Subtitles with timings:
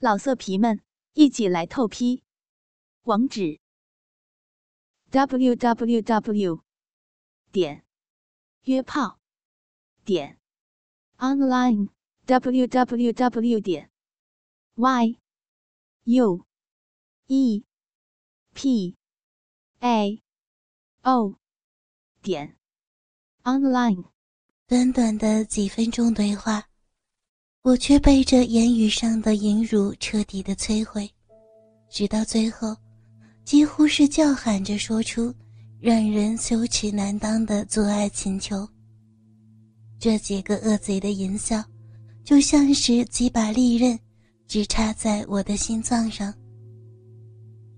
[0.00, 0.80] 老色皮们，
[1.14, 2.22] 一起来透批！
[3.02, 3.58] 网址
[5.10, 6.62] ：w w w
[7.50, 7.84] 点
[8.62, 9.18] 约炮
[10.04, 10.38] 点
[11.16, 11.88] online
[12.26, 13.90] w w w 点
[14.76, 15.18] y
[16.04, 16.46] u
[17.26, 17.64] e
[18.54, 18.96] p
[19.80, 20.22] a
[21.02, 21.40] o
[22.22, 22.56] 点
[23.42, 24.04] online。
[24.68, 26.67] 短短的几分钟对话。
[27.62, 31.10] 我却被这言语上的淫辱彻底的摧毁，
[31.90, 32.74] 直到最后，
[33.44, 35.34] 几乎是叫喊着说出
[35.80, 38.66] 让人羞耻难当的做爱请求。
[39.98, 41.62] 这几个恶贼的淫笑，
[42.24, 43.98] 就像是几把利刃，
[44.46, 46.32] 直插在我的心脏上。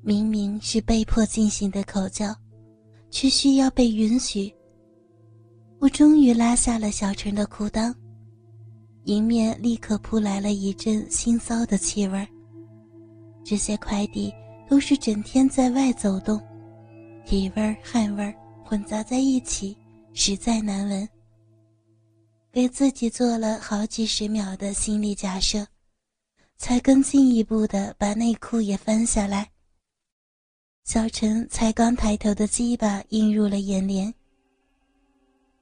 [0.03, 2.35] 明明是被迫进行的口交，
[3.11, 4.53] 却需要被允许。
[5.79, 7.93] 我终于拉下了小陈的裤裆。
[9.05, 12.29] 迎面立刻扑来了一阵腥臊的气味
[13.43, 14.33] 这些快递
[14.69, 16.41] 都是整天在外走动，
[17.25, 19.77] 体味汗味混杂在一起，
[20.13, 21.09] 实在难闻。
[22.53, 25.67] 给自己做了好几十秒的心理假设，
[26.57, 29.49] 才更进一步的把内裤也翻下来。
[30.85, 34.13] 小陈才刚抬头的鸡巴映入了眼帘，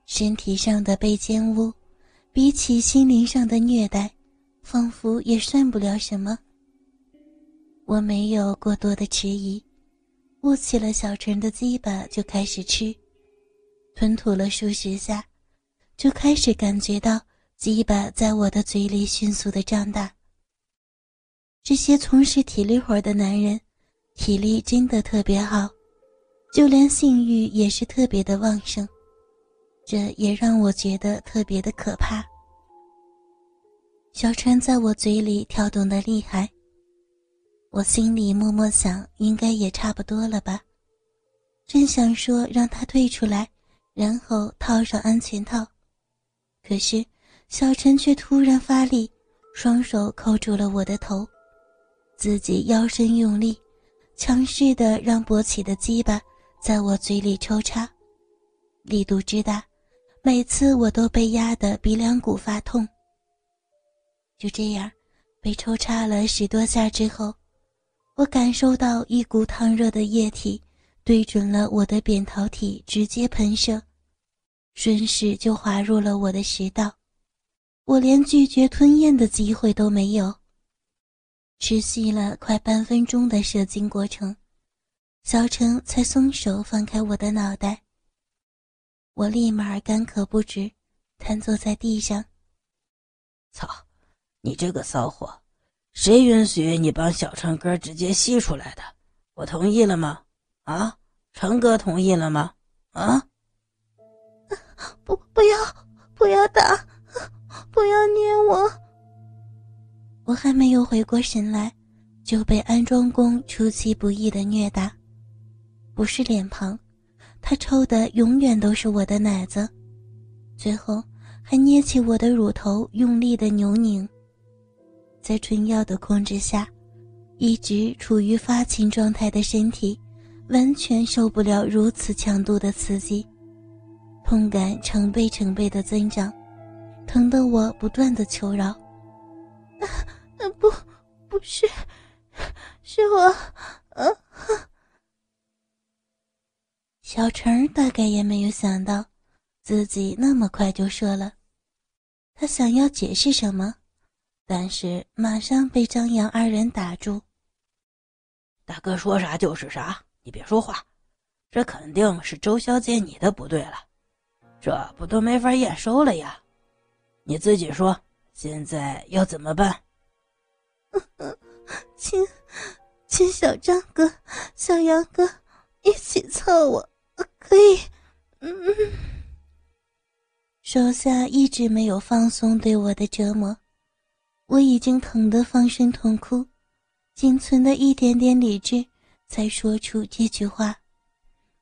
[0.07, 1.73] 身体上的被奸污。
[2.39, 4.09] 比起心灵上的虐待，
[4.63, 6.39] 仿佛也算不了什么。
[7.85, 9.61] 我没有过多的迟疑，
[10.43, 12.95] 握起了小陈的鸡巴就开始吃，
[13.97, 15.25] 吞吐了数十下，
[15.97, 17.21] 就开始感觉到
[17.57, 20.09] 鸡巴在我的嘴里迅速的胀大。
[21.65, 23.61] 这些从事体力活的男人，
[24.15, 25.69] 体力真的特别好，
[26.55, 28.89] 就连性欲也是特别的旺盛。
[29.91, 32.23] 这也让我觉得特别的可怕。
[34.13, 36.47] 小陈在我嘴里跳动的厉害，
[37.71, 40.61] 我心里默默想，应该也差不多了吧。
[41.67, 43.49] 正想说让他退出来，
[43.95, 45.67] 然后套上安全套，
[46.63, 47.03] 可是
[47.49, 49.11] 小陈却突然发力，
[49.55, 51.27] 双手扣住了我的头，
[52.15, 53.59] 自己腰身用力，
[54.17, 56.21] 强势的让勃起的鸡巴
[56.61, 57.91] 在我嘴里抽插，
[58.83, 59.65] 力度之大。
[60.23, 62.87] 每次我都被压得鼻梁骨发痛。
[64.37, 64.91] 就这样，
[65.41, 67.35] 被抽插了十多下之后，
[68.17, 70.63] 我感受到一股烫热的液体
[71.05, 73.81] 对准了我的扁桃体，直接喷射，
[74.75, 76.93] 顺势就滑入了我的食道。
[77.85, 80.35] 我连拒绝吞咽的机会都没有。
[81.59, 84.37] 持续了快半分钟的射精过程，
[85.25, 87.83] 小陈才松手放开我的脑袋。
[89.19, 90.71] 我立马干咳不止，
[91.19, 92.25] 瘫坐在地上。
[93.51, 93.69] 操，
[94.43, 95.43] 你这个骚货，
[95.93, 98.83] 谁允许你帮小成哥直接吸出来的？
[99.35, 100.23] 我同意了吗？
[100.63, 100.97] 啊，
[101.33, 102.55] 成哥同意了吗？
[102.93, 103.21] 啊！
[105.03, 105.57] 不，不要，
[106.15, 106.87] 不要打，
[107.73, 108.71] 不要捏我！
[110.27, 111.75] 我还没有回过神来，
[112.23, 114.97] 就被安装工出其不意的虐打，
[115.93, 116.79] 不是脸庞。
[117.51, 119.67] 他抽的永远都是我的奶子，
[120.55, 121.03] 最后
[121.43, 124.07] 还捏起我的乳头，用力的扭拧。
[125.23, 126.69] 在春药的控制下，
[127.39, 129.99] 一直处于发情状态的身体，
[130.51, 133.27] 完全受不了如此强度的刺激，
[134.27, 136.31] 痛感成倍成倍的增长，
[137.07, 138.77] 疼得我不断的求饶
[140.61, 140.71] ：“不，
[141.31, 141.67] 不是，
[142.83, 143.23] 是我，
[143.95, 144.05] 啊！”
[147.19, 149.05] 小陈大概也没有想到，
[149.65, 151.33] 自己那么快就射了。
[152.33, 153.75] 他想要解释什么，
[154.47, 157.21] 但是马上被张扬二人打住。
[158.65, 160.87] 大哥说啥就是啥，你别说话。
[161.51, 163.85] 这肯定是周小姐你的不对了，
[164.61, 166.41] 这不都没法验收了呀？
[167.25, 168.01] 你自己说，
[168.33, 169.83] 现在要怎么办？
[171.99, 172.25] 请，
[173.09, 174.09] 请小张哥、
[174.55, 175.29] 小杨哥
[175.83, 176.89] 一起凑我。
[177.49, 177.81] 可以，
[178.41, 178.53] 嗯，
[180.61, 183.57] 手下一直没有放松对我的折磨，
[184.45, 186.47] 我已经疼得放声痛哭，
[187.15, 188.85] 仅存的一点点理智
[189.29, 190.79] 才说出这句话，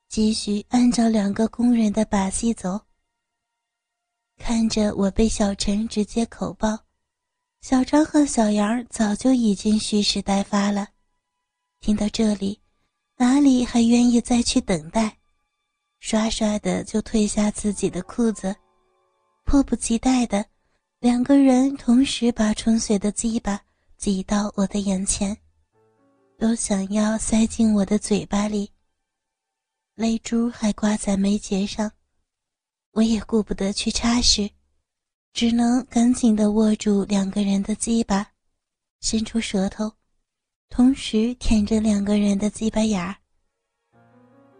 [0.09, 2.81] 继续按照两个工人的把戏走。
[4.37, 6.77] 看着我被小陈直接口爆，
[7.61, 10.89] 小张和小杨早就已经蓄势待发了，
[11.79, 12.59] 听到这里，
[13.15, 15.17] 哪里还愿意再去等待？
[16.01, 18.55] 唰唰的就褪下自己的裤子，
[19.43, 20.45] 迫不及待的，
[20.99, 23.59] 两个人同时把纯水的鸡巴
[23.97, 25.35] 挤到我的眼前，
[26.37, 28.71] 都想要塞进我的嘴巴里。
[29.95, 31.91] 泪珠还挂在眉睫上，
[32.91, 34.51] 我也顾不得去擦拭，
[35.33, 38.31] 只能赶紧的握住两个人的鸡巴，
[39.01, 39.91] 伸出舌头，
[40.69, 43.15] 同时舔着两个人的鸡巴眼儿，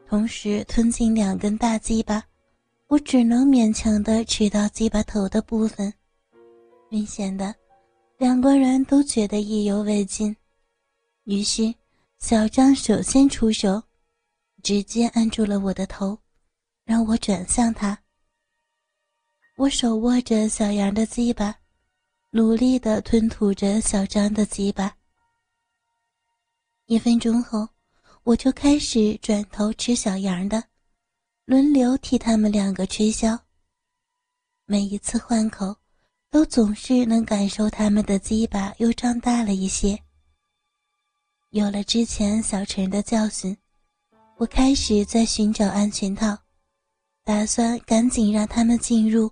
[0.07, 2.23] 同时吞进两根大鸡巴。
[2.87, 5.93] 我只能勉强的吃到鸡巴头的部分，
[6.87, 7.53] 明显的，
[8.17, 10.33] 两个人都觉得意犹未尽，
[11.25, 11.75] 于是
[12.19, 13.83] 小张首先出手，
[14.63, 16.17] 直接按住了我的头，
[16.85, 17.99] 让我转向他。
[19.57, 21.53] 我手握着小杨的鸡巴，
[22.29, 24.95] 努力的吞吐着小张的鸡巴。
[26.85, 27.67] 一分钟后，
[28.27, 30.61] 我就开始转头吃小羊的。
[31.45, 33.39] 轮流替他们两个吹箫。
[34.65, 35.73] 每一次换口，
[36.29, 39.97] 都总是能感受他们的鸡巴又长大了一些。
[41.51, 43.55] 有了之前小陈的教训，
[44.35, 46.37] 我开始在寻找安全套，
[47.23, 49.31] 打算赶紧让他们进入。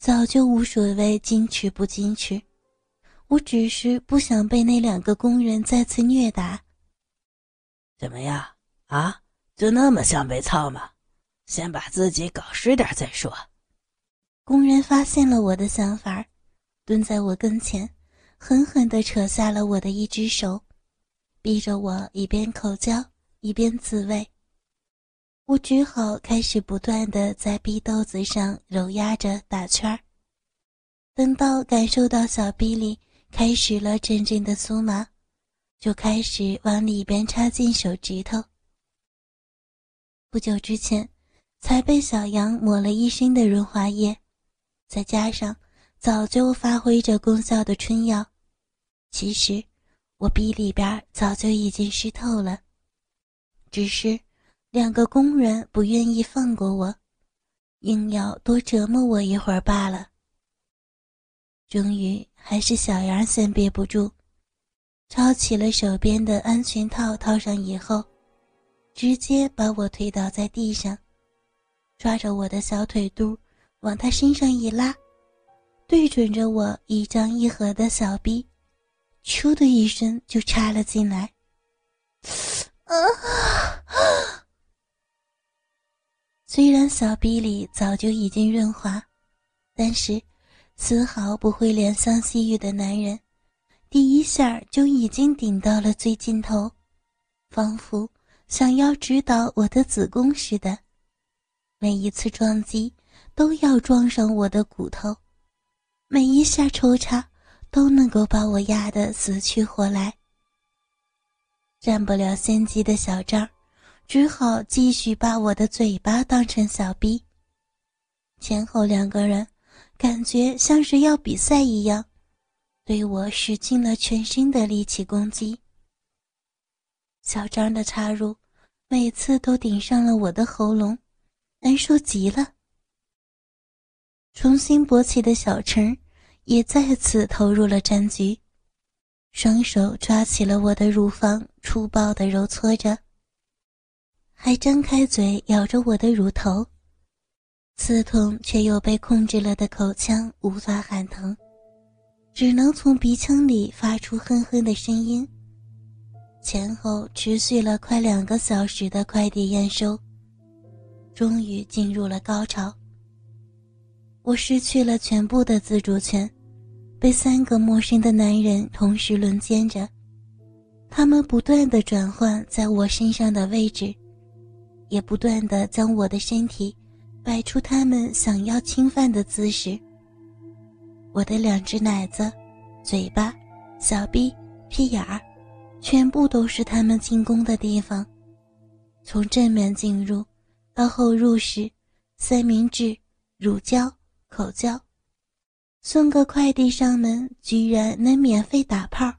[0.00, 2.42] 早就无所谓矜持不矜持，
[3.28, 6.60] 我只是不想被那两个工人再次虐打。
[8.04, 8.44] 怎么样
[8.88, 9.22] 啊？
[9.56, 10.90] 就那么想被操吗？
[11.46, 13.34] 先把自己搞湿点再说。
[14.44, 16.22] 工人发现了我的想法，
[16.84, 17.88] 蹲在我跟前，
[18.36, 20.60] 狠狠地扯下了我的一只手，
[21.40, 23.02] 逼着我一边口交
[23.40, 24.28] 一边自慰。
[25.46, 29.98] 我只好开始不断地在逼豆子上揉压着打圈儿。
[31.14, 35.08] 等到感受到小臂里开始了阵阵的酥麻，
[35.84, 38.42] 就开始往里边插进手指头。
[40.30, 41.06] 不久之前。
[41.60, 44.18] 才被小羊抹了一身的润滑液，
[44.86, 45.56] 再加上
[45.98, 48.26] 早就发挥着功效的春药，
[49.10, 49.64] 其实
[50.18, 52.60] 我鼻里边早就已经湿透了，
[53.70, 54.20] 只是
[54.72, 56.94] 两个工人不愿意放过我，
[57.78, 60.10] 硬要多折磨我一会儿罢了。
[61.66, 64.12] 终于还是小羊先憋不住，
[65.08, 68.04] 抄起了手边的安全套，套上以后，
[68.94, 70.96] 直接把我推倒在地上。
[71.96, 73.38] 抓着我的小腿肚，
[73.80, 74.94] 往他身上一拉，
[75.86, 78.44] 对准着我一张一合的小臂，
[79.24, 81.30] 咻的一声就插了进来。
[82.84, 82.96] 啊！
[86.46, 89.02] 虽然小臂里早就已经润滑，
[89.74, 90.20] 但是
[90.76, 93.18] 丝毫不会怜香惜玉的男人，
[93.94, 96.68] 第一下就已经顶到了最尽头，
[97.50, 98.10] 仿佛
[98.48, 100.76] 想要直捣我的子宫似的。
[101.78, 102.92] 每一次撞击
[103.36, 105.16] 都要撞上我的骨头，
[106.08, 107.24] 每一下抽插
[107.70, 110.12] 都能够把我压得死去活来。
[111.78, 113.48] 占不了先机的小张，
[114.08, 117.22] 只好继续把我的嘴巴当成小逼。
[118.40, 119.46] 前后两个人
[119.96, 122.04] 感觉像是要比赛一样，
[122.84, 125.58] 对我使尽了全身的力气攻击。
[127.22, 128.36] 小张的插入
[128.88, 130.98] 每次都顶上了我的喉咙。
[131.64, 132.52] 难受极了。
[134.34, 135.96] 重新勃起的小陈
[136.44, 138.38] 也再次投入了战局，
[139.32, 142.98] 双手抓起了我的乳房，粗暴的揉搓着，
[144.34, 146.66] 还张开嘴咬着我的乳头，
[147.76, 151.34] 刺痛却又被控制了的口腔无法喊疼，
[152.34, 155.26] 只能从鼻腔里发出哼哼的声音。
[156.42, 159.96] 前后持续了快两个小时的快递验收。
[161.14, 162.74] 终于进入了高潮。
[164.24, 166.28] 我失去了全部的自主权，
[166.98, 169.88] 被三个陌生的男人同时轮奸着，
[170.90, 173.94] 他们不断的转换在我身上的位置，
[174.88, 176.76] 也不断的将我的身体
[177.22, 179.78] 摆出他们想要侵犯的姿势。
[181.14, 182.30] 我的两只奶子、
[182.82, 183.32] 嘴巴、
[183.78, 184.34] 小臂、
[184.68, 185.20] 屁眼儿，
[185.80, 188.04] 全部都是他们进攻的地方，
[189.04, 190.24] 从正面进入。
[190.74, 191.70] 到后入时，
[192.16, 192.98] 三明治、
[193.38, 193.88] 乳胶、
[194.28, 194.80] 口胶，
[195.82, 199.14] 送个快递上门，居然能免费打炮。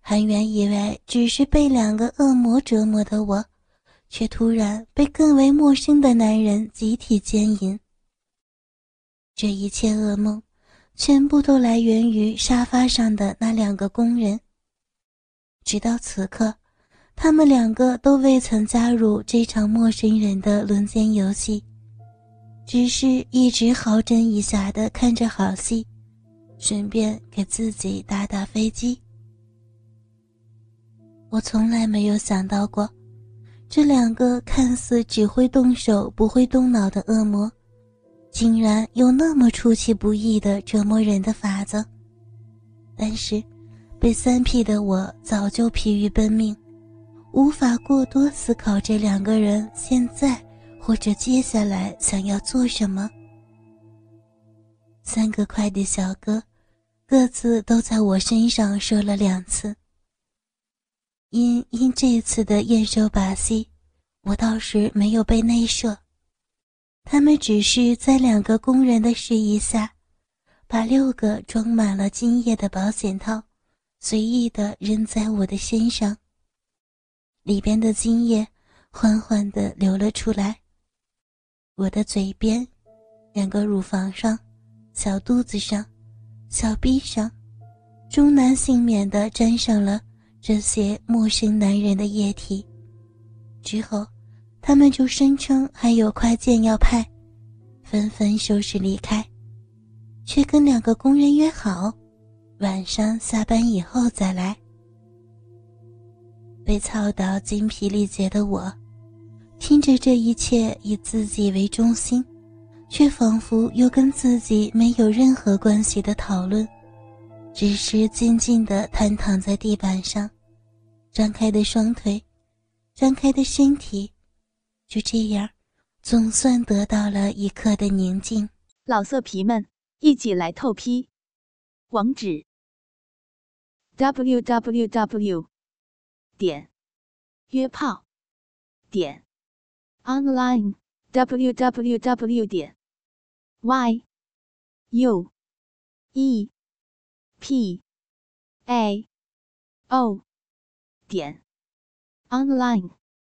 [0.00, 3.44] 韩元以为只是被两个恶魔折磨的我，
[4.08, 7.78] 却突然被更为陌生的男人集体奸淫。
[9.36, 10.42] 这一切噩梦，
[10.98, 14.38] 全部都来源于沙发上的那两个工人。
[15.64, 16.52] 直到此刻。
[17.20, 21.60] 他们两个都未曾加入这场陌生人的轮奸游戏，
[22.64, 25.84] 只是一直好整以暇的看着好戏，
[26.58, 29.00] 顺便给自己打打飞机。
[31.28, 32.88] 我从来没有想到过，
[33.68, 37.50] 这两个看似只会动手不会动脑的恶魔，
[38.30, 41.84] 竟然有那么出其不意的折磨人的法子。
[42.96, 43.42] 但是，
[43.98, 46.56] 被三 P 的我早就疲于奔命，
[47.32, 50.40] 无法过多思考这两个人现在
[50.80, 53.08] 或者接下来想要做什么。
[55.02, 56.42] 三个快递小哥，
[57.06, 59.74] 各自都在我身上射了两次。
[61.30, 63.68] 因因这次的验收把戏，
[64.22, 65.96] 我倒是没有被内射。
[67.04, 69.90] 他们只是在两个工人的示意下，
[70.66, 73.42] 把六个装满了精液的保险套
[74.00, 76.16] 随意的扔在我的身上。
[77.42, 78.46] 里边的精液
[78.90, 80.58] 缓缓的流了出来。
[81.76, 82.66] 我的嘴边、
[83.32, 84.38] 两个乳房上、
[84.92, 85.84] 小肚子上、
[86.50, 87.30] 小臂上，
[88.10, 90.00] 终难幸免的沾上了。
[90.40, 92.64] 这些陌生男人的液体，
[93.60, 94.06] 之后，
[94.60, 97.04] 他们就声称还有快件要派，
[97.82, 99.24] 纷纷收拾离开，
[100.24, 101.92] 却跟两个工人约好，
[102.60, 104.56] 晚上下班以后再来。
[106.64, 108.70] 被操到精疲力竭的我，
[109.58, 112.22] 听着这一切以自己为中心，
[112.90, 116.68] 却仿佛又跟自己没有任何关系的讨论。
[117.54, 120.28] 只是静静地瘫躺在地板上，
[121.10, 122.22] 张开的双腿，
[122.94, 124.08] 张开的身体，
[124.88, 125.50] 就这样，
[126.00, 128.48] 总算得到了一刻的宁静。
[128.84, 129.66] 老色皮们，
[129.98, 131.10] 一起来透批！
[131.88, 132.46] 网址
[133.96, 135.50] ：w w w
[136.38, 136.70] 点
[137.48, 138.06] 约炮
[138.90, 139.26] 点
[140.04, 140.76] online
[141.10, 142.74] w w w 点
[143.60, 144.02] y
[144.88, 145.30] u
[146.12, 146.50] e
[147.38, 147.82] p
[148.64, 149.06] a
[149.88, 150.24] o
[151.06, 151.42] 点
[152.30, 152.97] online。